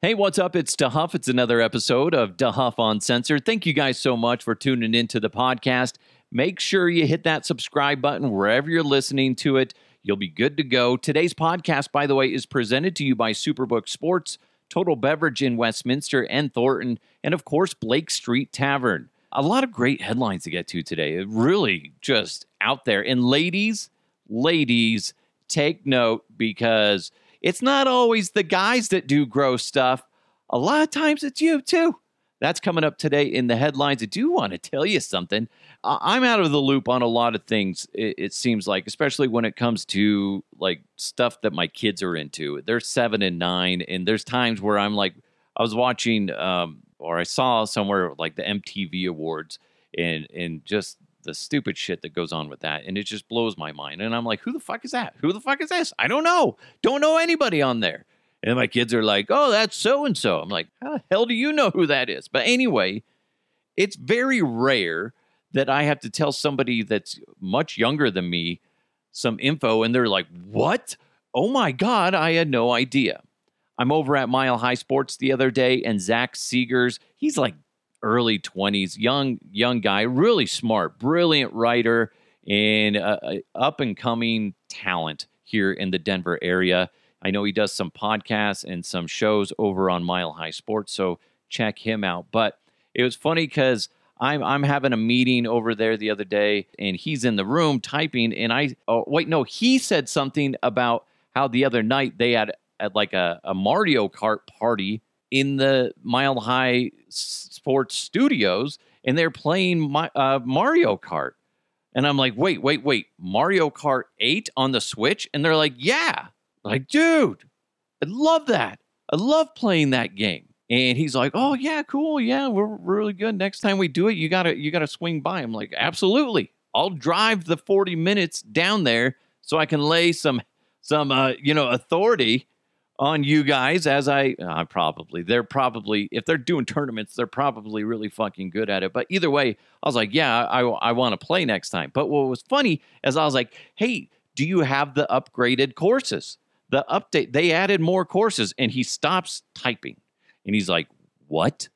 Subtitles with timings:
[0.00, 0.54] Hey, what's up?
[0.54, 1.16] It's DeHuff.
[1.16, 3.44] It's another episode of DeHuff Uncensored.
[3.44, 5.94] Thank you guys so much for tuning into the podcast.
[6.30, 9.74] Make sure you hit that subscribe button wherever you're listening to it.
[10.04, 10.96] You'll be good to go.
[10.96, 14.38] Today's podcast, by the way, is presented to you by Superbook Sports,
[14.70, 19.08] Total Beverage in Westminster and Thornton, and of course, Blake Street Tavern.
[19.32, 21.24] A lot of great headlines to get to today.
[21.24, 23.04] Really just out there.
[23.04, 23.90] And ladies,
[24.28, 25.12] ladies,
[25.48, 27.10] take note because
[27.42, 30.02] it's not always the guys that do gross stuff.
[30.50, 31.96] A lot of times it's you too.
[32.40, 34.02] That's coming up today in the headlines.
[34.02, 35.48] I do want to tell you something.
[35.82, 39.44] I'm out of the loop on a lot of things, it, seems like, especially when
[39.44, 42.62] it comes to like stuff that my kids are into.
[42.64, 45.14] They're seven and nine, and there's times where I'm like,
[45.56, 49.58] I was watching um, or I saw somewhere like the MTV Awards
[49.96, 52.84] and and just the stupid shit that goes on with that.
[52.86, 54.00] And it just blows my mind.
[54.00, 55.14] And I'm like, who the fuck is that?
[55.20, 55.92] Who the fuck is this?
[55.98, 56.56] I don't know.
[56.80, 58.06] Don't know anybody on there.
[58.42, 60.40] And my kids are like, oh, that's so and so.
[60.40, 62.28] I'm like, how the hell do you know who that is?
[62.28, 63.02] But anyway,
[63.76, 65.12] it's very rare
[65.52, 68.62] that I have to tell somebody that's much younger than me
[69.12, 70.96] some info and they're like, what?
[71.34, 73.20] Oh my God, I had no idea.
[73.78, 77.54] I'm over at Mile High Sports the other day and Zach Seegers, he's like
[78.02, 82.12] early 20s, young young guy, really smart, brilliant writer,
[82.46, 83.18] and uh,
[83.54, 86.90] up and coming talent here in the Denver area.
[87.22, 91.18] I know he does some podcasts and some shows over on Mile High Sports, so
[91.48, 92.26] check him out.
[92.30, 92.58] But
[92.94, 93.88] it was funny because
[94.20, 97.80] I'm I'm having a meeting over there the other day, and he's in the room
[97.80, 102.32] typing, and I oh wait no, he said something about how the other night they
[102.32, 109.16] had at like a, a Mario Kart party in the Mile High Sports Studios, and
[109.16, 111.32] they're playing my, uh, Mario Kart.
[111.94, 115.28] And I'm like, wait, wait, wait, Mario Kart 8 on the Switch?
[115.32, 116.26] And they're like, yeah.
[116.64, 117.44] Like, dude,
[118.02, 118.80] I love that.
[119.10, 120.48] I love playing that game.
[120.70, 123.38] And he's like, "Oh yeah, cool, yeah, we're really good.
[123.38, 126.90] Next time we do it, you gotta you gotta swing by." I'm like, "Absolutely, I'll
[126.90, 130.42] drive the 40 minutes down there so I can lay some
[130.82, 132.48] some uh, you know authority
[132.98, 137.84] on you guys as I uh, probably they're probably if they're doing tournaments they're probably
[137.84, 138.92] really fucking good at it.
[138.92, 141.90] But either way I was like yeah I I want to play next time.
[141.94, 146.38] But what was funny is I was like hey do you have the upgraded courses?
[146.70, 150.00] The update they added more courses and he stops typing.
[150.44, 150.88] And he's like
[151.28, 151.68] what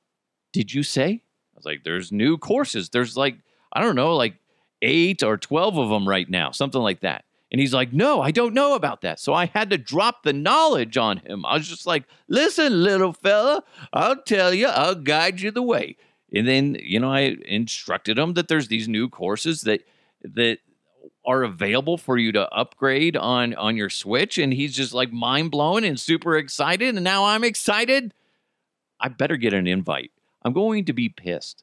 [0.52, 1.22] did you say?
[1.54, 2.88] I was like there's new courses.
[2.90, 3.36] There's like
[3.72, 4.34] I don't know like
[4.82, 8.32] 8 or 12 of them right now something like that and he's like, No, I
[8.32, 9.20] don't know about that.
[9.20, 11.44] So I had to drop the knowledge on him.
[11.44, 15.96] I was just like, Listen, little fella, I'll tell you, I'll guide you the way.
[16.34, 19.82] And then, you know, I instructed him that there's these new courses that,
[20.24, 20.58] that,
[21.24, 25.52] are available for you to upgrade on on your switch and he's just like mind
[25.52, 28.12] blown and super excited and now i'm excited
[28.98, 30.10] i better get an invite
[30.42, 31.62] i'm going to be pissed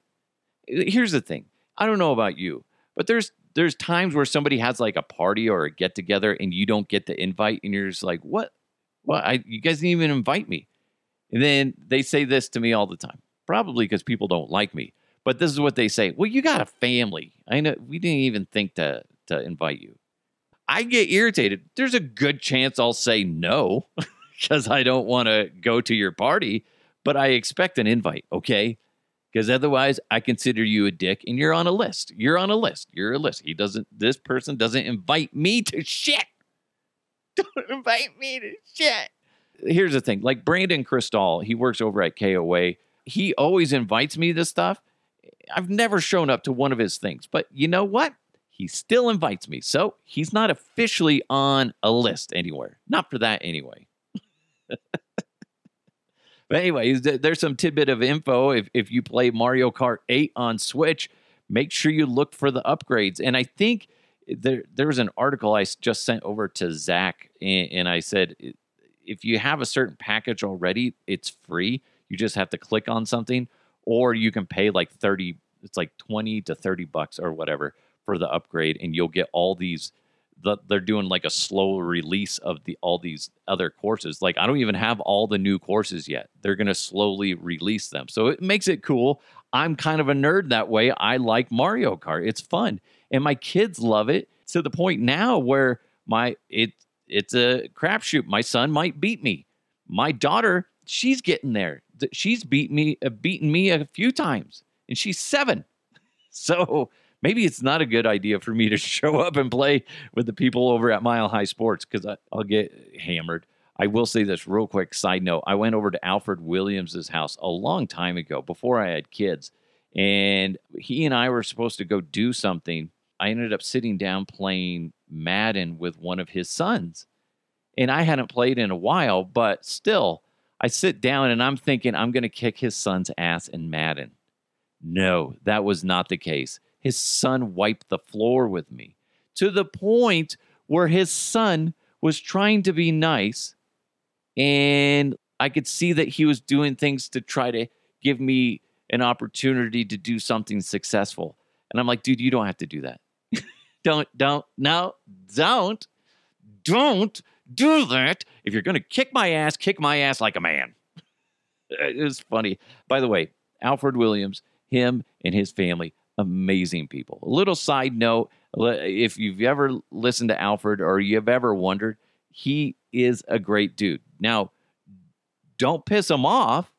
[0.66, 1.44] here's the thing
[1.78, 2.64] i don't know about you
[2.96, 6.54] but there's there's times where somebody has like a party or a get together and
[6.54, 8.52] you don't get the invite and you're just like, what?
[9.04, 9.24] What?
[9.24, 10.68] I, you guys didn't even invite me.
[11.32, 14.74] And then they say this to me all the time, probably because people don't like
[14.74, 14.94] me.
[15.24, 16.12] But this is what they say.
[16.16, 17.34] Well, you got a family.
[17.48, 19.98] I know we didn't even think to to invite you.
[20.68, 21.62] I get irritated.
[21.76, 23.88] There's a good chance I'll say no
[24.40, 26.66] because I don't want to go to your party,
[27.04, 28.78] but I expect an invite, okay?
[29.32, 32.12] Because otherwise I consider you a dick and you're on a list.
[32.16, 32.88] You're on a list.
[32.92, 33.44] You're a list.
[33.46, 36.26] He doesn't, this person doesn't invite me to shit.
[37.36, 39.10] Don't invite me to shit.
[39.62, 42.74] Here's the thing like Brandon Krisztal, he works over at KOA.
[43.06, 44.82] He always invites me to stuff.
[45.54, 48.14] I've never shown up to one of his things, but you know what?
[48.50, 49.62] He still invites me.
[49.62, 52.78] So he's not officially on a list anywhere.
[52.88, 53.88] Not for that anyway.
[56.50, 58.50] But anyway, there's some tidbit of info.
[58.50, 61.10] If, if you play Mario Kart 8 on Switch,
[61.48, 63.22] make sure you look for the upgrades.
[63.24, 63.88] And I think
[64.28, 68.36] there there was an article I just sent over to Zach, and, and I said,
[69.06, 71.82] if you have a certain package already, it's free.
[72.10, 73.48] You just have to click on something,
[73.86, 77.74] or you can pay like 30, it's like 20 to 30 bucks or whatever
[78.06, 79.92] for the upgrade, and you'll get all these
[80.44, 84.22] the, they're doing like a slow release of the all these other courses.
[84.22, 86.30] Like I don't even have all the new courses yet.
[86.42, 88.08] They're going to slowly release them.
[88.08, 89.22] So it makes it cool.
[89.52, 90.92] I'm kind of a nerd that way.
[90.92, 92.28] I like Mario Kart.
[92.28, 92.80] It's fun.
[93.12, 96.72] And my kids love it to the point now where my it
[97.08, 98.26] it's a crapshoot.
[98.26, 99.48] My son might beat me.
[99.88, 101.82] My daughter, she's getting there.
[102.14, 105.66] She's beat me uh, beaten me a few times and she's 7.
[106.32, 106.92] So
[107.22, 109.84] maybe it's not a good idea for me to show up and play
[110.14, 113.46] with the people over at Mile High Sports because I'll get hammered.
[113.78, 115.44] I will say this real quick side note.
[115.48, 119.52] I went over to Alfred Williams's house a long time ago before I had kids,
[119.96, 122.92] and he and I were supposed to go do something.
[123.22, 127.06] I ended up sitting down playing Madden with one of his sons.
[127.78, 130.24] And I hadn't played in a while, but still,
[130.60, 134.12] I sit down and I'm thinking I'm going to kick his son's ass in Madden.
[134.82, 136.60] No, that was not the case.
[136.80, 138.96] His son wiped the floor with me
[139.36, 140.38] to the point
[140.68, 143.56] where his son was trying to be nice.
[144.38, 147.68] And I could see that he was doing things to try to
[148.02, 151.38] give me an opportunity to do something successful.
[151.72, 153.00] And I'm like, dude, you don't have to do that.
[153.84, 154.96] don't, don't, no,
[155.36, 155.86] don't,
[156.64, 157.22] don't
[157.54, 158.26] do that.
[158.44, 160.76] If you're going to kick my ass, kick my ass like a man.
[161.70, 162.60] it was funny.
[162.88, 167.20] By the way, Alfred Williams, him and his family, amazing people.
[167.24, 171.98] A little side note if you've ever listened to Alfred or you've ever wondered,
[172.30, 174.02] he is a great dude.
[174.20, 174.52] Now,
[175.58, 176.72] don't piss him off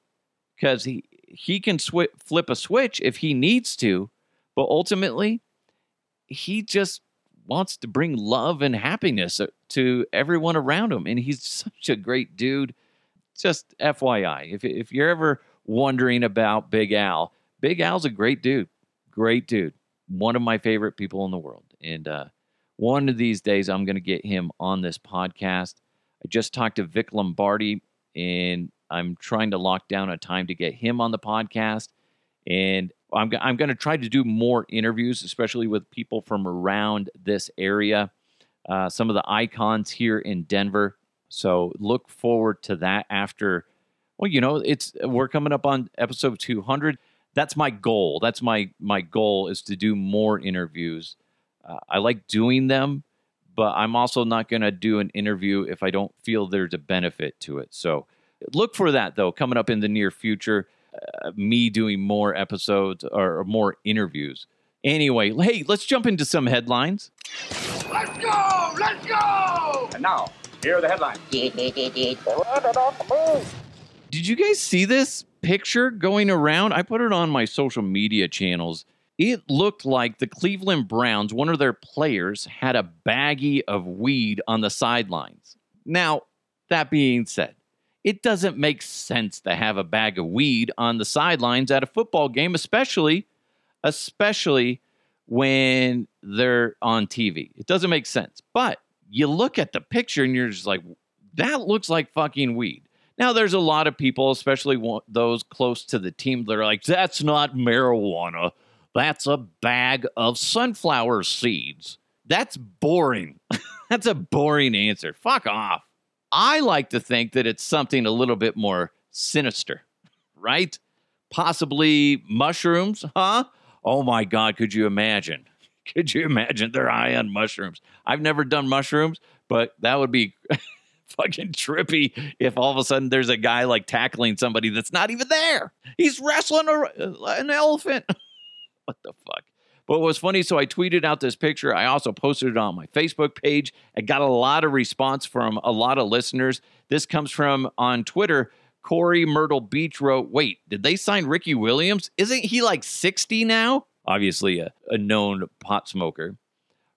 [0.57, 4.11] because he, he can sw- flip a switch if he needs to,
[4.55, 5.41] but ultimately,
[6.27, 7.01] he just
[7.47, 11.07] wants to bring love and happiness uh, to everyone around him.
[11.07, 12.75] And he's such a great dude.
[13.37, 18.69] Just FYI, if, if you're ever wondering about Big Al, Big Al's a great dude.
[19.21, 19.75] Great dude.
[20.09, 21.67] One of my favorite people in the world.
[21.83, 22.25] And uh,
[22.77, 25.75] one of these days, I'm going to get him on this podcast.
[26.25, 27.83] I just talked to Vic Lombardi,
[28.17, 31.89] and I'm trying to lock down a time to get him on the podcast.
[32.47, 37.11] And I'm, I'm going to try to do more interviews, especially with people from around
[37.23, 38.11] this area,
[38.71, 40.97] uh, some of the icons here in Denver.
[41.29, 43.67] So look forward to that after.
[44.17, 46.97] Well, you know, it's we're coming up on episode 200.
[47.35, 48.19] That's my goal.
[48.21, 51.17] That's my my goal is to do more interviews.
[51.65, 53.05] Uh, I like doing them,
[53.57, 56.79] but I'm also not going to do an interview if I don't feel there's a
[56.79, 57.69] benefit to it.
[57.71, 58.07] So
[58.55, 60.67] look for that though coming up in the near future.
[61.23, 64.47] Uh, me doing more episodes or more interviews.
[64.83, 67.11] Anyway, hey, let's jump into some headlines.
[67.93, 68.75] Let's go!
[68.79, 69.89] Let's go!
[69.93, 70.29] And now,
[70.63, 71.19] here are the headlines.
[74.11, 76.73] Did you guys see this picture going around?
[76.73, 78.85] I put it on my social media channels.
[79.19, 84.41] It looked like the Cleveland Browns, one of their players, had a baggie of weed
[84.49, 85.57] on the sidelines.
[85.85, 86.23] Now,
[86.69, 87.55] that being said,
[88.03, 91.87] it doesn't make sense to have a bag of weed on the sidelines at a
[91.87, 93.27] football game, especially
[93.85, 94.81] especially
[95.27, 97.51] when they're on TV.
[97.57, 98.43] It doesn't make sense.
[98.53, 98.79] But
[99.11, 100.83] you look at the picture and you're just like,
[101.35, 102.83] that looks like fucking weed.
[103.21, 106.83] Now, there's a lot of people, especially those close to the team, that are like,
[106.83, 108.53] that's not marijuana.
[108.95, 111.99] That's a bag of sunflower seeds.
[112.25, 113.39] That's boring.
[113.91, 115.13] that's a boring answer.
[115.13, 115.83] Fuck off.
[116.33, 119.83] I like to think that it's something a little bit more sinister,
[120.35, 120.79] right?
[121.31, 123.45] Possibly mushrooms, huh?
[123.85, 125.47] Oh my God, could you imagine?
[125.95, 127.81] Could you imagine they're high on mushrooms?
[128.07, 129.19] I've never done mushrooms,
[129.49, 130.35] but that would be
[131.17, 135.11] fucking trippy if all of a sudden there's a guy like tackling somebody that's not
[135.11, 135.73] even there.
[135.97, 138.05] He's wrestling a, uh, an elephant.
[138.85, 139.45] what the fuck?
[139.87, 141.75] But what was funny, so I tweeted out this picture.
[141.75, 143.75] I also posted it on my Facebook page.
[143.97, 146.61] I got a lot of response from a lot of listeners.
[146.89, 148.53] This comes from on Twitter.
[148.83, 152.11] Corey Myrtle Beach wrote, Wait, did they sign Ricky Williams?
[152.17, 153.87] Isn't he like 60 now?
[154.07, 156.37] Obviously, a, a known pot smoker.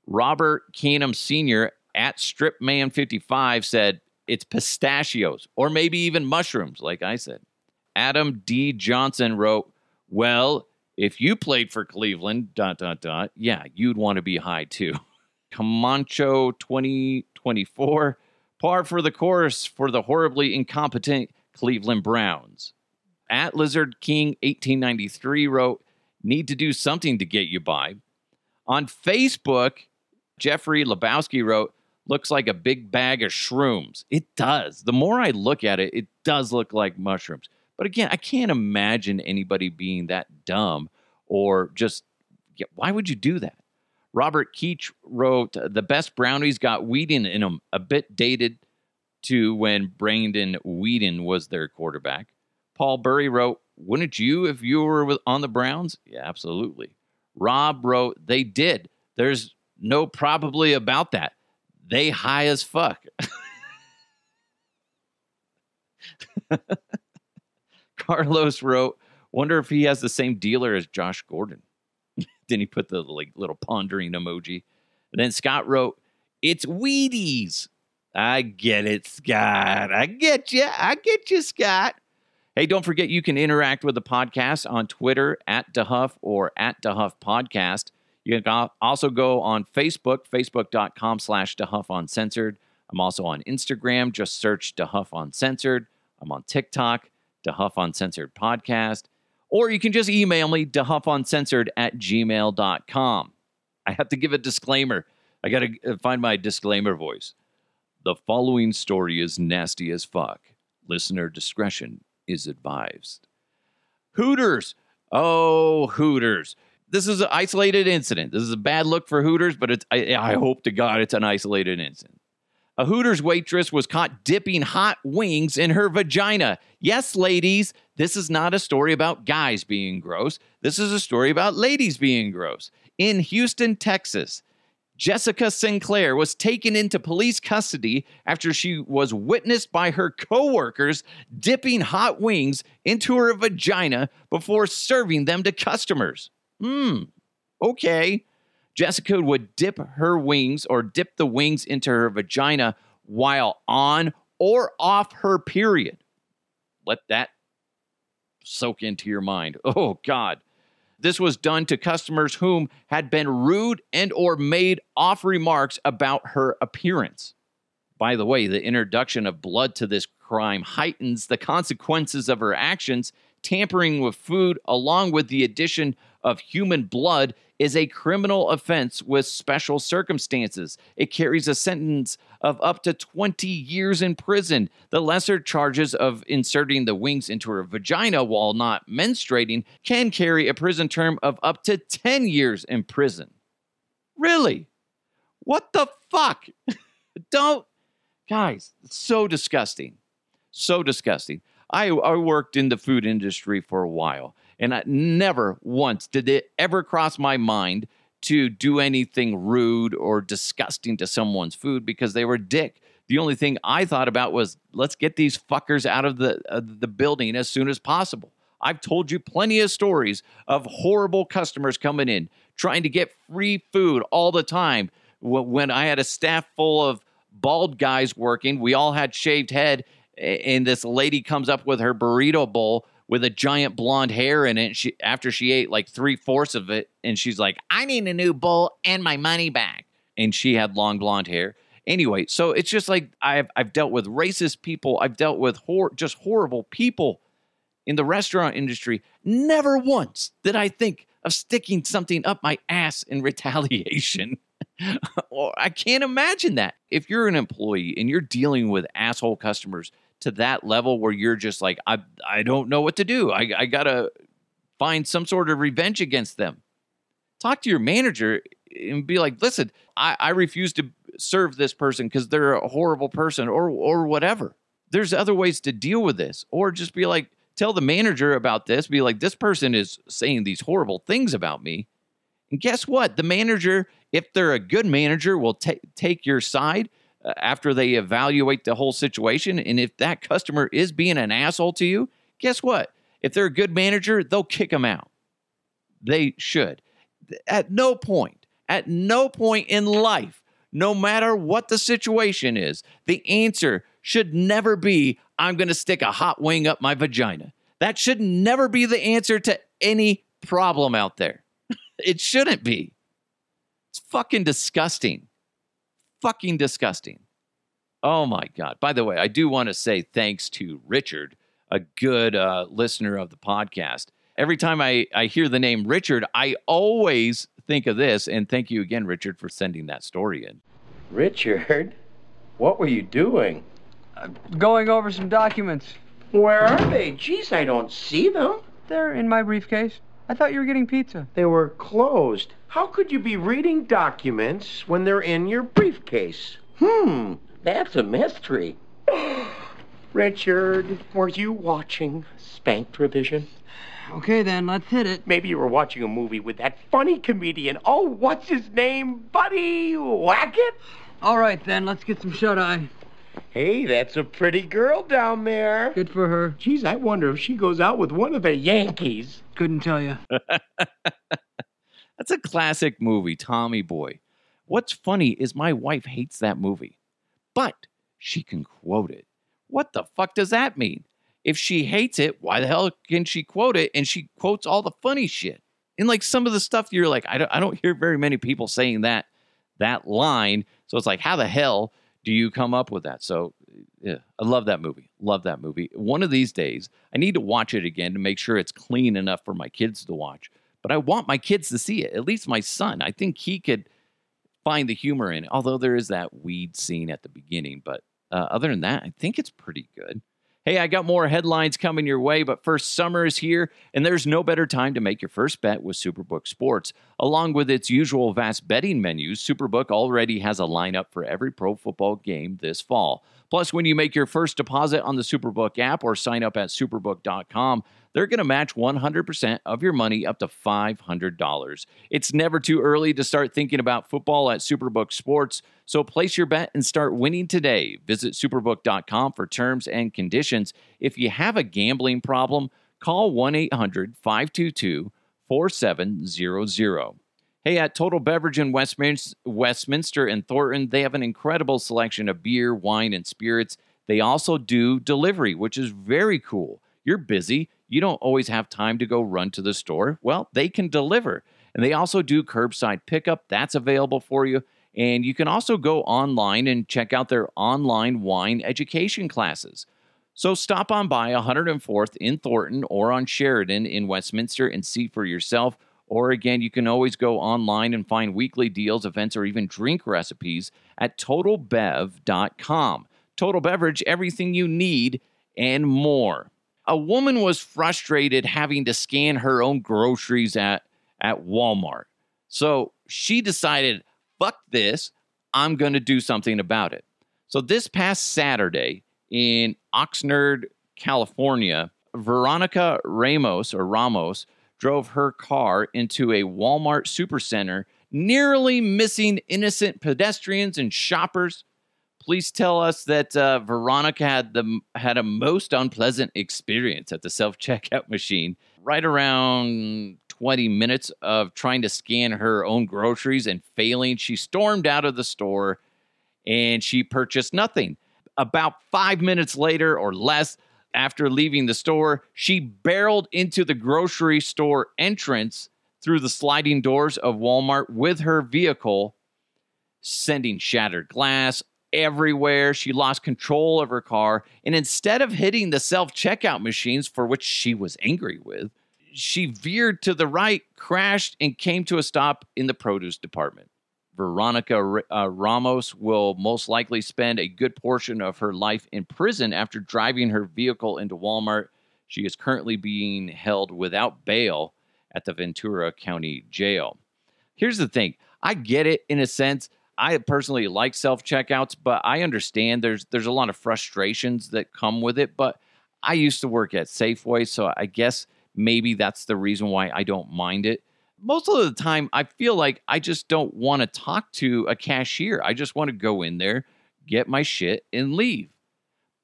[0.05, 1.71] Robert Canham Sr.
[1.95, 7.39] at Stripman55 said, It's pistachios or maybe even mushrooms, like I said.
[7.95, 8.73] Adam D.
[8.73, 9.71] Johnson wrote,
[10.09, 14.65] Well, if you played for Cleveland, dot, dot, dot, yeah, you'd want to be high
[14.65, 14.93] too.
[15.51, 18.17] Camacho 2024,
[18.59, 22.73] par for the course for the horribly incompetent Cleveland Browns.
[23.29, 25.83] At Lizard King 1893 wrote,
[26.23, 27.95] Need to do something to get you by.
[28.65, 29.87] On Facebook,
[30.39, 31.73] Jeffrey Lebowski wrote,
[32.07, 34.03] Looks like a big bag of shrooms.
[34.09, 34.83] It does.
[34.83, 37.47] The more I look at it, it does look like mushrooms.
[37.77, 40.89] But again, I can't imagine anybody being that dumb
[41.27, 42.03] or just,
[42.55, 43.55] yeah, why would you do that?
[44.13, 48.59] Robert Keach wrote, The best brownies got Weeden in them, a bit dated
[49.23, 52.27] to when Brandon Weeden was their quarterback.
[52.75, 55.97] Paul Burry wrote, Wouldn't you if you were on the Browns?
[56.05, 56.95] Yeah, absolutely.
[57.35, 58.89] Rob wrote, They did.
[59.15, 61.33] There's no probably about that.
[61.89, 63.03] They high as fuck.
[67.97, 68.97] Carlos wrote,
[69.31, 71.63] Wonder if he has the same dealer as Josh Gordon.
[72.49, 74.63] then he put the like little pondering emoji.
[75.11, 75.99] And then Scott wrote,
[76.41, 77.67] It's Wheaties.
[78.15, 79.91] I get it, Scott.
[79.91, 80.67] I get you.
[80.71, 81.95] I get you, Scott.
[82.55, 86.79] Hey, don't forget you can interact with the podcast on Twitter at DeHuff or at
[86.83, 87.89] DeHuff Podcast.
[88.25, 92.57] You can also go on Facebook, facebook.com slash DeHuff Uncensored.
[92.91, 94.11] I'm also on Instagram.
[94.11, 95.87] Just search DeHuff Uncensored.
[96.21, 97.09] I'm on TikTok,
[97.45, 99.03] DeHuff Uncensored Podcast.
[99.49, 103.33] Or you can just email me, DeHuffUncensored at gmail.com.
[103.85, 105.05] I have to give a disclaimer.
[105.43, 107.33] I got to uh, find my disclaimer voice.
[108.03, 110.39] The following story is nasty as fuck.
[110.87, 113.27] Listener discretion is advised.
[114.13, 114.75] Hooters.
[115.11, 116.55] Oh, Hooters.
[116.93, 118.31] This is an isolated incident.
[118.31, 121.15] This is a bad look for Hooters, but it's, I, I hope to God it's
[121.15, 122.21] an isolated incident.
[122.77, 126.59] A Hooters waitress was caught dipping hot wings in her vagina.
[126.79, 130.37] Yes, ladies, this is not a story about guys being gross.
[130.61, 132.69] This is a story about ladies being gross.
[132.99, 134.43] In Houston, Texas,
[134.95, 141.03] Jessica Sinclair was taken into police custody after she was witnessed by her coworkers
[141.39, 146.29] dipping hot wings into her vagina before serving them to customers.
[146.59, 147.03] Hmm,
[147.61, 148.25] okay.
[148.75, 154.71] Jessica would dip her wings or dip the wings into her vagina while on or
[154.79, 155.97] off her period.
[156.85, 157.29] Let that
[158.43, 159.57] soak into your mind.
[159.65, 160.39] Oh, God.
[160.99, 166.21] This was done to customers whom had been rude and or made off remarks about
[166.27, 167.33] her appearance.
[167.97, 172.53] By the way, the introduction of blood to this crime heightens the consequences of her
[172.53, 173.11] actions.
[173.41, 179.25] Tampering with food, along with the addition of human blood, is a criminal offense with
[179.25, 180.77] special circumstances.
[180.97, 184.69] It carries a sentence of up to 20 years in prison.
[184.89, 190.47] The lesser charges of inserting the wings into her vagina while not menstruating can carry
[190.47, 193.31] a prison term of up to 10 years in prison.
[194.17, 194.67] Really?
[195.39, 196.45] What the fuck?
[197.31, 197.65] Don't.
[198.29, 199.97] Guys, so disgusting.
[200.51, 201.41] So disgusting.
[201.69, 206.29] I, I worked in the food industry for a while and I never once did
[206.29, 207.85] it ever cross my mind
[208.21, 212.81] to do anything rude or disgusting to someone's food because they were dick.
[213.07, 216.61] The only thing I thought about was let's get these fuckers out of the uh,
[216.63, 218.31] the building as soon as possible.
[218.61, 223.65] I've told you plenty of stories of horrible customers coming in trying to get free
[223.73, 224.89] food all the time.
[225.19, 227.01] When I had a staff full of
[227.33, 229.83] bald guys working, we all had shaved head,
[230.17, 234.57] and this lady comes up with her burrito bowl with a giant blonde hair in
[234.57, 234.75] it.
[234.75, 238.13] She after she ate like three fourths of it, and she's like, "I need a
[238.13, 239.85] new bowl and my money back."
[240.17, 241.55] And she had long blonde hair.
[241.85, 244.99] Anyway, so it's just like I've I've dealt with racist people.
[245.01, 247.21] I've dealt with hor- just horrible people
[247.85, 249.01] in the restaurant industry.
[249.23, 254.37] Never once did I think of sticking something up my ass in retaliation.
[255.57, 256.75] I can't imagine that.
[256.89, 259.91] If you're an employee and you're dealing with asshole customers,
[260.23, 263.31] to that level where you're just like, I I don't know what to do.
[263.31, 264.11] I, I gotta
[264.79, 266.61] find some sort of revenge against them.
[267.39, 268.41] Talk to your manager
[268.75, 273.09] and be like, listen, I, I refuse to serve this person because they're a horrible
[273.09, 274.55] person or or whatever.
[274.91, 276.45] There's other ways to deal with this.
[276.51, 280.43] Or just be like, tell the manager about this, be like, this person is saying
[280.43, 281.87] these horrible things about me.
[282.51, 283.17] And guess what?
[283.17, 286.89] The manager, if they're a good manager, will ta- take your side
[287.25, 289.57] Uh, after they evaluate the whole situation.
[289.57, 292.91] And if that customer is being an asshole to you, guess what?
[293.21, 295.09] If they're a good manager, they'll kick them out.
[296.05, 296.81] They should.
[297.47, 303.25] At no point, at no point in life, no matter what the situation is, the
[303.29, 307.53] answer should never be, I'm going to stick a hot wing up my vagina.
[307.79, 311.43] That should never be the answer to any problem out there.
[311.97, 312.91] it shouldn't be.
[313.91, 315.27] It's fucking disgusting
[316.23, 317.19] fucking disgusting.
[318.01, 318.77] Oh my God.
[318.79, 321.35] By the way, I do want to say thanks to Richard,
[321.69, 324.07] a good uh, listener of the podcast.
[324.37, 328.29] Every time I, I hear the name Richard, I always think of this.
[328.29, 330.61] And thank you again, Richard, for sending that story in.
[331.11, 331.93] Richard,
[332.57, 333.61] what were you doing?
[334.15, 335.93] Uh, going over some documents.
[336.31, 337.11] Where are they?
[337.11, 338.61] Geez, I don't see them.
[338.87, 339.99] They're in my briefcase.
[340.29, 341.27] I thought you were getting pizza.
[341.33, 342.53] They were closed.
[342.67, 346.57] How could you be reading documents when they're in your briefcase?
[346.79, 348.77] Hmm, that's a mystery.
[350.13, 353.47] Richard, were you watching Spank Revision?
[354.11, 355.27] Okay, then, let's hit it.
[355.27, 357.77] Maybe you were watching a movie with that funny comedian.
[357.83, 359.25] Oh, what's his name?
[359.31, 360.75] Buddy Hackett?
[361.21, 362.87] All right, then, let's get some shut eye.
[363.49, 365.91] Hey, that's a pretty girl down there.
[365.93, 366.55] Good for her.
[366.57, 369.43] Geez, I wonder if she goes out with one of the Yankees.
[369.55, 370.17] Couldn't tell you.
[372.17, 374.19] That's a classic movie, Tommy Boy.
[374.65, 376.97] What's funny is my wife hates that movie.
[377.53, 377.75] But
[378.17, 379.25] she can quote it.
[379.67, 381.03] What the fuck does that mean?
[381.43, 383.91] If she hates it, why the hell can she quote it?
[383.93, 385.61] And she quotes all the funny shit.
[385.99, 388.37] And like some of the stuff you're like, I don't, I don't hear very many
[388.37, 389.25] people saying that
[389.79, 390.65] that line.
[390.87, 391.91] So it's like, how the hell
[392.23, 393.23] do you come up with that?
[393.23, 393.53] So
[394.01, 395.09] yeah, I love that movie.
[395.19, 395.89] Love that movie.
[395.93, 399.15] One of these days, I need to watch it again to make sure it's clean
[399.15, 400.49] enough for my kids to watch.
[400.81, 402.13] But I want my kids to see it.
[402.13, 403.01] At least my son.
[403.01, 403.89] I think he could
[404.63, 405.49] find the humor in it.
[405.51, 409.13] Although there is that weed scene at the beginning, but uh, other than that, I
[409.19, 410.21] think it's pretty good.
[410.65, 414.25] Hey, I got more headlines coming your way, but first, summer is here, and there's
[414.25, 416.93] no better time to make your first bet with Superbook Sports.
[417.19, 421.75] Along with its usual vast betting menus, Superbook already has a lineup for every pro
[421.75, 423.25] football game this fall.
[423.53, 426.69] Plus, when you make your first deposit on the Superbook app or sign up at
[426.69, 431.85] superbook.com, they're going to match 100% of your money up to $500.
[432.09, 436.47] It's never too early to start thinking about football at Superbook Sports, so place your
[436.47, 437.99] bet and start winning today.
[438.07, 440.73] Visit superbook.com for terms and conditions.
[440.99, 445.11] If you have a gambling problem, call 1 800 522
[445.47, 447.22] 4700.
[447.65, 452.43] Hey, at Total Beverage in Westminster, Westminster and Thornton, they have an incredible selection of
[452.43, 453.77] beer, wine, and spirits.
[454.05, 456.81] They also do delivery, which is very cool.
[457.05, 460.19] You're busy, you don't always have time to go run to the store.
[460.21, 461.41] Well, they can deliver.
[461.73, 464.63] And they also do curbside pickup, that's available for you.
[464.93, 469.85] And you can also go online and check out their online wine education classes.
[470.33, 475.23] So stop on by 104th in Thornton or on Sheridan in Westminster and see for
[475.23, 475.77] yourself.
[476.07, 480.05] Or again, you can always go online and find weekly deals, events, or even drink
[480.05, 483.07] recipes at totalbev.com.
[483.35, 485.21] Total Beverage, everything you need
[485.57, 486.51] and more.
[486.85, 490.83] A woman was frustrated having to scan her own groceries at,
[491.21, 492.03] at Walmart.
[492.47, 494.03] So she decided,
[494.39, 495.11] fuck this,
[495.53, 497.05] I'm going to do something about it.
[497.47, 504.45] So this past Saturday in Oxnard, California, Veronica Ramos or Ramos
[504.79, 511.63] drove her car into a Walmart supercenter, nearly missing innocent pedestrians and shoppers.
[512.23, 517.29] Police tell us that uh, Veronica had the had a most unpleasant experience at the
[517.29, 518.55] self checkout machine.
[518.81, 524.87] Right around 20 minutes of trying to scan her own groceries and failing, she stormed
[524.87, 525.79] out of the store
[526.45, 527.97] and she purchased nothing.
[528.37, 530.57] About five minutes later or less,
[530.93, 535.69] after leaving the store, she barreled into the grocery store entrance
[536.03, 539.15] through the sliding doors of Walmart with her vehicle,
[540.01, 542.73] sending shattered glass everywhere.
[542.73, 544.43] She lost control of her car.
[544.65, 548.71] And instead of hitting the self checkout machines, for which she was angry with,
[549.13, 553.69] she veered to the right, crashed, and came to a stop in the produce department.
[554.15, 559.53] Veronica uh, Ramos will most likely spend a good portion of her life in prison
[559.53, 561.67] after driving her vehicle into Walmart.
[562.07, 564.73] She is currently being held without bail
[565.15, 566.97] at the Ventura County Jail.
[567.55, 569.69] Here's the thing I get it in a sense.
[569.97, 574.73] I personally like self checkouts, but I understand there's there's a lot of frustrations that
[574.73, 575.35] come with it.
[575.35, 575.59] But
[576.03, 580.03] I used to work at Safeway, so I guess maybe that's the reason why I
[580.03, 580.83] don't mind it
[581.23, 584.75] most of the time I feel like I just don't want to talk to a
[584.75, 585.41] cashier.
[585.43, 586.65] I just want to go in there,
[587.07, 588.49] get my shit, and leave.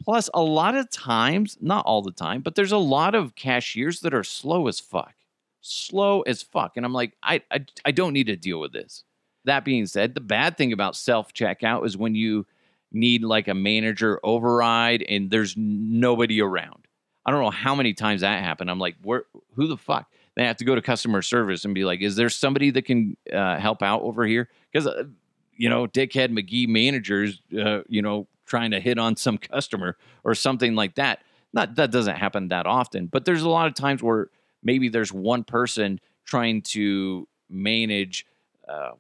[0.02, 4.00] Plus, a lot of times, not all the time, but there's a lot of cashiers
[4.00, 5.14] that are slow as fuck.
[5.62, 6.78] Slow as fuck.
[6.78, 9.04] And I'm like, I, I, I don't need to deal with this.
[9.44, 12.46] That being said, the bad thing about self checkout is when you
[12.92, 16.88] need like a manager override and there's nobody around.
[17.26, 18.72] I don't know how many times that happened.
[18.72, 20.10] I'm like, where, who the fuck?
[20.36, 23.18] They have to go to customer service and be like, "Is there somebody that can
[23.32, 25.04] uh, help out over here?" Because uh,
[25.56, 30.34] you know, dickhead McGee managers, uh, you know, trying to hit on some customer or
[30.34, 31.20] something like that.
[31.54, 34.30] Not that doesn't happen that often, but there's a lot of times where
[34.64, 38.26] maybe there's one person trying to manage.
[38.68, 38.92] Uh,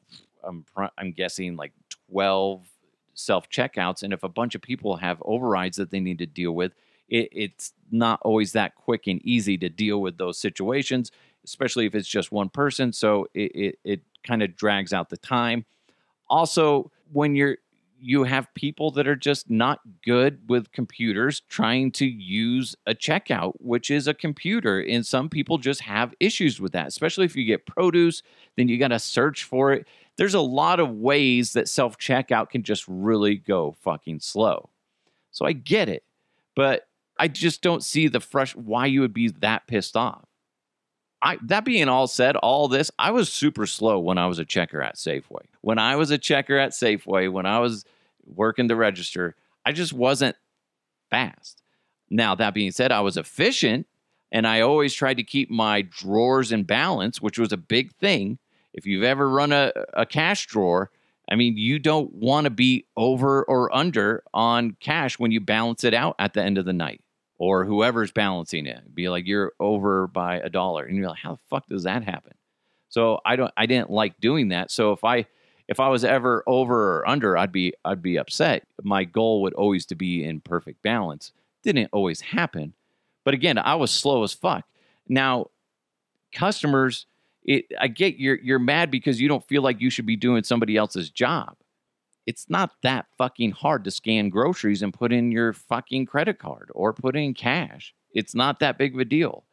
[0.44, 0.66] I'm
[0.98, 1.74] I'm guessing like
[2.10, 2.68] twelve
[3.14, 6.54] self checkouts, and if a bunch of people have overrides that they need to deal
[6.54, 6.74] with,
[7.10, 11.12] it, it's not always that quick and easy to deal with those situations
[11.44, 12.94] especially if it's just one person.
[12.94, 15.66] So it, it, it kind of drags out the time.
[16.28, 17.58] Also, when you're
[18.02, 23.52] you have people that are just not good with computers trying to use a checkout,
[23.60, 24.80] which is a computer.
[24.80, 28.24] And some people just have issues with that, especially if you get produce,
[28.56, 29.86] then you got to search for it.
[30.16, 34.70] There's a lot of ways that self checkout can just really go fucking slow.
[35.32, 36.06] So I get it,
[36.56, 36.88] but
[37.20, 40.26] I just don't see the fresh why you would be that pissed off.
[41.22, 44.46] I, that being all said, all this, I was super slow when I was a
[44.46, 45.44] checker at Safeway.
[45.60, 47.84] When I was a checker at Safeway, when I was
[48.26, 50.38] working the register, I just wasn't
[51.10, 51.62] fast.
[52.10, 53.86] Now, that being said, I was efficient
[54.32, 58.40] and I always tried to keep my drawers in balance, which was a big thing.
[58.74, 60.90] If you've ever run a, a cash drawer,
[61.30, 65.84] I mean, you don't want to be over or under on cash when you balance
[65.84, 67.02] it out at the end of the night
[67.40, 68.94] or whoever's balancing it.
[68.94, 72.04] Be like you're over by a dollar and you're like, how the fuck does that
[72.04, 72.34] happen?
[72.90, 74.70] So I don't I didn't like doing that.
[74.70, 75.26] So if I
[75.68, 78.68] if I was ever over or under, I'd be I'd be upset.
[78.84, 81.32] My goal would always to be in perfect balance.
[81.64, 82.74] Didn't always happen.
[83.24, 84.66] But again, I was slow as fuck.
[85.08, 85.48] Now,
[86.32, 87.06] customers,
[87.44, 90.44] it, I get you're you're mad because you don't feel like you should be doing
[90.44, 91.56] somebody else's job.
[92.30, 96.70] It's not that fucking hard to scan groceries and put in your fucking credit card
[96.76, 97.96] or put in cash.
[98.14, 99.46] It's not that big of a deal.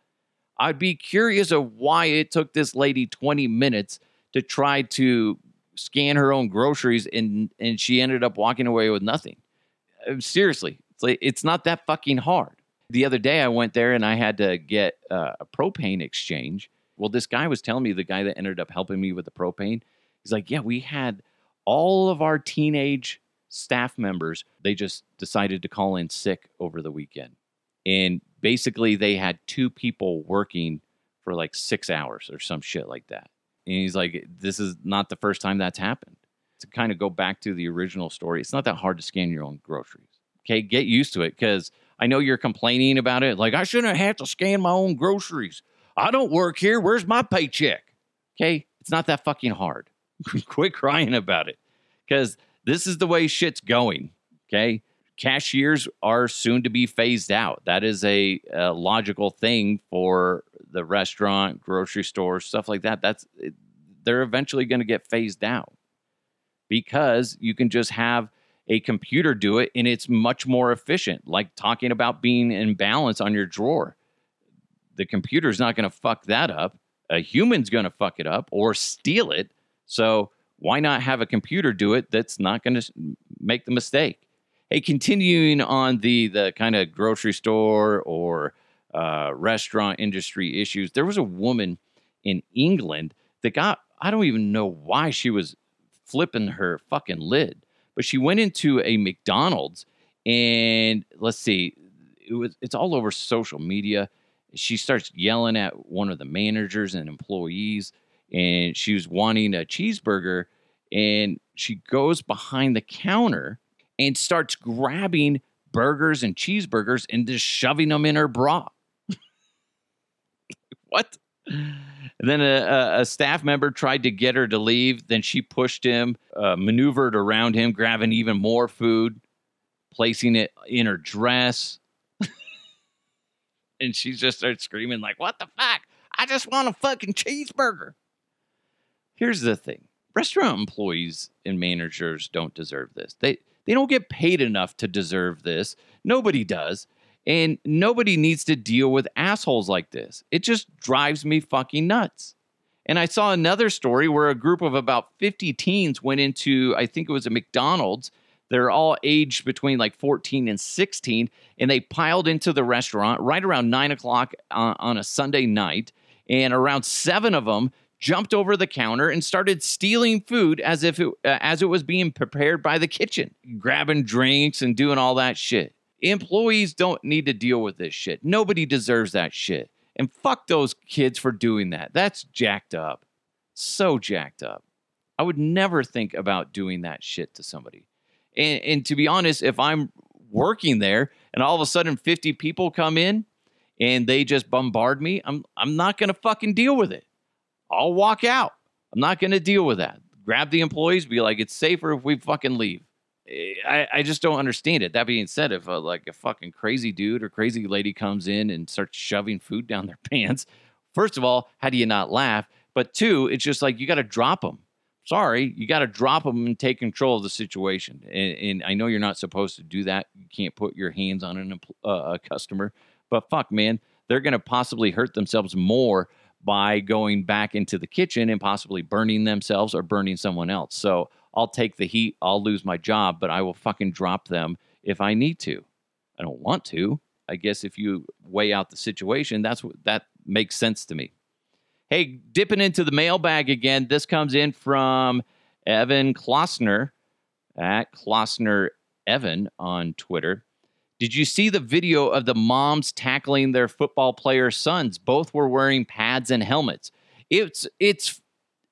[0.58, 3.98] I'd be curious of why it took this lady 20 minutes
[4.34, 5.38] to try to
[5.74, 9.36] scan her own groceries and and she ended up walking away with nothing.
[10.06, 12.56] Uh, seriously, it's like it's not that fucking hard.
[12.90, 16.70] The other day I went there and I had to get uh, a propane exchange.
[16.98, 19.30] Well, this guy was telling me the guy that ended up helping me with the
[19.30, 19.80] propane.
[20.22, 21.22] He's like, "Yeah, we had
[21.66, 24.44] all of our teenage staff members.
[24.62, 27.36] They just decided to call in sick over the weekend,
[27.84, 30.80] and basically they had two people working
[31.24, 33.28] for like six hours or some shit like that."
[33.66, 36.16] And he's like, "This is not the first time that's happened."
[36.60, 39.28] To kind of go back to the original story, it's not that hard to scan
[39.28, 40.20] your own groceries.
[40.46, 43.38] Okay, get used to it because I know you're complaining about it.
[43.38, 45.62] Like, I shouldn't have to scan my own groceries.
[45.96, 46.78] I don't work here.
[46.78, 47.94] Where's my paycheck?
[48.40, 48.66] Okay.
[48.80, 49.90] It's not that fucking hard.
[50.46, 51.58] Quit crying about it
[52.06, 54.10] because this is the way shit's going.
[54.48, 54.82] Okay.
[55.16, 57.62] Cashiers are soon to be phased out.
[57.64, 63.00] That is a, a logical thing for the restaurant, grocery store, stuff like that.
[63.00, 63.26] That's
[64.04, 65.72] they're eventually going to get phased out
[66.68, 68.28] because you can just have
[68.68, 71.26] a computer do it and it's much more efficient.
[71.26, 73.96] Like talking about being in balance on your drawer.
[74.96, 76.78] The computer's not going to fuck that up.
[77.10, 79.50] A human's going to fuck it up or steal it.
[79.86, 82.92] So why not have a computer do it that's not going to
[83.40, 84.20] make the mistake?
[84.70, 88.54] Hey, continuing on the the kind of grocery store or
[88.94, 91.78] uh, restaurant industry issues, there was a woman
[92.24, 95.56] in England that got I don't even know why she was
[96.04, 97.62] flipping her fucking lid
[97.96, 99.86] but she went into a McDonald's
[100.24, 101.74] and let's see,
[102.28, 104.08] it was it's all over social media.
[104.54, 107.92] She starts yelling at one of the managers and employees,
[108.32, 110.44] and she was wanting a cheeseburger,
[110.92, 113.58] and she goes behind the counter
[113.98, 115.40] and starts grabbing
[115.72, 118.66] burgers and cheeseburgers and just shoving them in her bra.
[120.88, 121.16] what?
[121.46, 125.06] And then a, a, staff member tried to get her to leave.
[125.06, 129.20] Then she pushed him, uh, maneuvered around him, grabbing even more food,
[129.92, 131.78] placing it in her dress.
[133.80, 135.82] and she just started screaming, like, What the fuck?
[136.18, 137.92] I just want a fucking cheeseburger.
[139.16, 143.16] Here's the thing restaurant employees and managers don't deserve this.
[143.20, 145.76] They, they don't get paid enough to deserve this.
[146.04, 146.86] Nobody does.
[147.26, 150.22] And nobody needs to deal with assholes like this.
[150.30, 152.36] It just drives me fucking nuts.
[152.86, 156.86] And I saw another story where a group of about 50 teens went into, I
[156.86, 158.12] think it was a McDonald's.
[158.48, 163.44] They're all aged between like 14 and 16, and they piled into the restaurant right
[163.44, 165.92] around nine o'clock on, on a Sunday night.
[166.28, 171.00] And around seven of them jumped over the counter and started stealing food as if
[171.00, 175.14] it, uh, as it was being prepared by the kitchen, grabbing drinks and doing all
[175.14, 175.74] that shit.
[176.02, 178.24] Employees don't need to deal with this shit.
[178.24, 179.70] Nobody deserves that shit.
[179.98, 181.92] And fuck those kids for doing that.
[181.94, 183.06] That's jacked up.
[183.54, 184.62] So jacked up.
[185.18, 187.86] I would never think about doing that shit to somebody.
[188.36, 189.90] And, and to be honest, if I'm
[190.30, 193.24] working there and all of a sudden 50 people come in
[193.80, 197.05] and they just bombard me, I'm I'm not going to fucking deal with it.
[197.70, 198.52] I'll walk out.
[198.92, 200.00] I'm not going to deal with that.
[200.24, 202.82] Grab the employees, be like, it's safer if we fucking leave.
[203.66, 204.92] I, I just don't understand it.
[204.92, 208.50] That being said, if a, like a fucking crazy dude or crazy lady comes in
[208.50, 210.46] and starts shoving food down their pants,
[210.94, 212.48] first of all, how do you not laugh?
[212.74, 214.58] But two, it's just like you got to drop them.
[215.04, 218.02] Sorry, you got to drop them and take control of the situation.
[218.10, 220.08] And, and, I know you're not supposed to do that.
[220.16, 222.72] You can't put your hands on an, uh, a customer.
[223.08, 226.08] But fuck, man, they're going to possibly hurt themselves more
[226.46, 230.74] by going back into the kitchen and possibly burning themselves or burning someone else.
[230.74, 232.16] So I'll take the heat.
[232.22, 235.62] I'll lose my job, but I will fucking drop them if I need to.
[236.18, 237.00] I don't want to.
[237.28, 241.12] I guess if you weigh out the situation, that's what that makes sense to me.
[241.90, 243.88] Hey, dipping into the mailbag again.
[243.88, 245.22] This comes in from
[245.66, 246.90] Evan Klossner
[247.56, 248.70] at Klossner
[249.06, 250.45] Evan on Twitter.
[250.98, 254.96] Did you see the video of the moms tackling their football player sons?
[254.96, 256.90] Both were wearing pads and helmets.
[257.28, 258.20] It's it's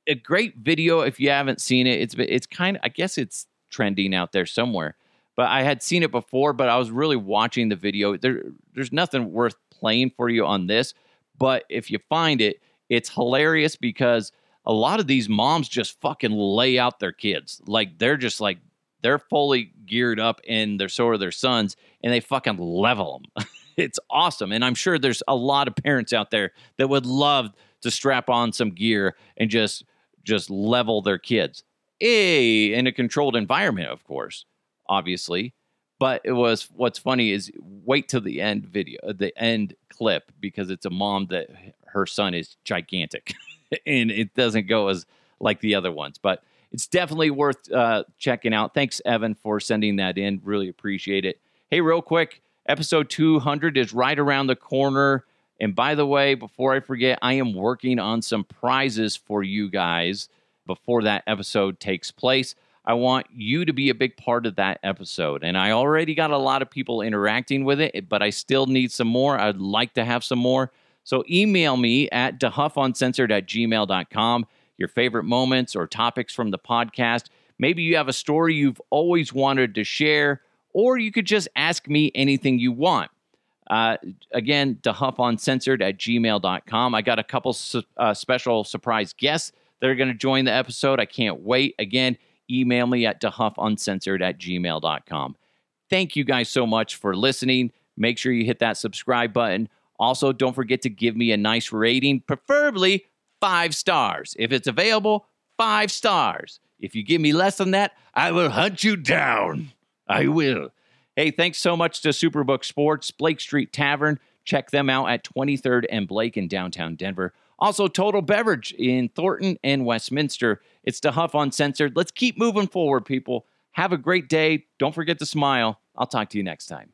[0.07, 2.01] a great video if you haven't seen it.
[2.01, 4.97] It's it's kind of I guess it's trending out there somewhere.
[5.37, 8.17] But I had seen it before, but I was really watching the video.
[8.17, 8.43] There
[8.75, 10.95] there's nothing worth playing for you on this,
[11.37, 14.33] but if you find it, it's hilarious because
[14.65, 17.61] a lot of these moms just fucking lay out their kids.
[17.67, 18.59] Like they're just like
[19.05, 23.47] they're fully geared up and they're so are their sons and they fucking level them.
[23.77, 24.51] it's awesome.
[24.51, 27.51] And I'm sure there's a lot of parents out there that would love
[27.83, 29.85] to strap on some gear and just
[30.25, 31.65] just level their kids.
[32.01, 34.47] A in a controlled environment, of course,
[34.89, 35.53] obviously.
[36.01, 40.71] But it was what's funny is wait till the end video, the end clip, because
[40.71, 41.51] it's a mom that
[41.89, 43.35] her son is gigantic,
[43.87, 45.05] and it doesn't go as
[45.41, 46.17] like the other ones.
[46.17, 46.43] But
[46.75, 48.75] it's definitely worth uh, checking out.
[48.75, 50.41] Thanks, Evan, for sending that in.
[50.43, 51.39] Really appreciate it.
[51.71, 55.25] Hey, real quick, episode 200 is right around the corner.
[55.61, 59.71] And by the way, before I forget, I am working on some prizes for you
[59.71, 60.29] guys
[60.67, 62.57] before that episode takes place.
[62.85, 65.45] I want you to be a big part of that episode.
[65.45, 68.91] And I already got a lot of people interacting with it, but I still need
[68.91, 69.39] some more.
[69.39, 70.73] I'd like to have some more.
[71.05, 74.47] So email me at dehuffuncensored at gmail.com
[74.79, 77.27] your favorite moments or topics from the podcast.
[77.59, 81.89] Maybe you have a story you've always wanted to share, or you could just ask
[81.89, 83.11] me anything you want.
[83.71, 83.97] Uh,
[84.33, 86.95] again, dehuffuncensored at gmail.com.
[86.95, 90.53] I got a couple su- uh, special surprise guests that are going to join the
[90.53, 91.01] episode.
[91.01, 91.75] I can't wait.
[91.79, 92.19] Again,
[92.51, 95.37] email me at dehuffuncensored at gmail.com.
[95.89, 97.73] Thank you guys so much for listening.
[97.97, 99.69] Make sure you hit that subscribe button.
[99.99, 103.07] Also, don't forget to give me a nice rating, preferably
[103.45, 104.35] five stars.
[104.39, 105.27] If it's available,
[105.59, 106.61] five stars.
[106.81, 109.73] If you give me less than that, I will hunt you down.
[110.09, 110.71] I will.
[111.15, 114.19] Hey, thanks so much to Superbook Sports, Blake Street Tavern.
[114.45, 117.35] Check them out at 23rd and Blake in downtown Denver.
[117.59, 120.63] Also, Total Beverage in Thornton and Westminster.
[120.83, 121.97] It's DeHuff Uncensored.
[121.97, 123.45] Let's keep moving forward, people.
[123.73, 124.65] Have a great day.
[124.79, 125.81] Don't forget to smile.
[125.95, 126.93] I'll talk to you next time.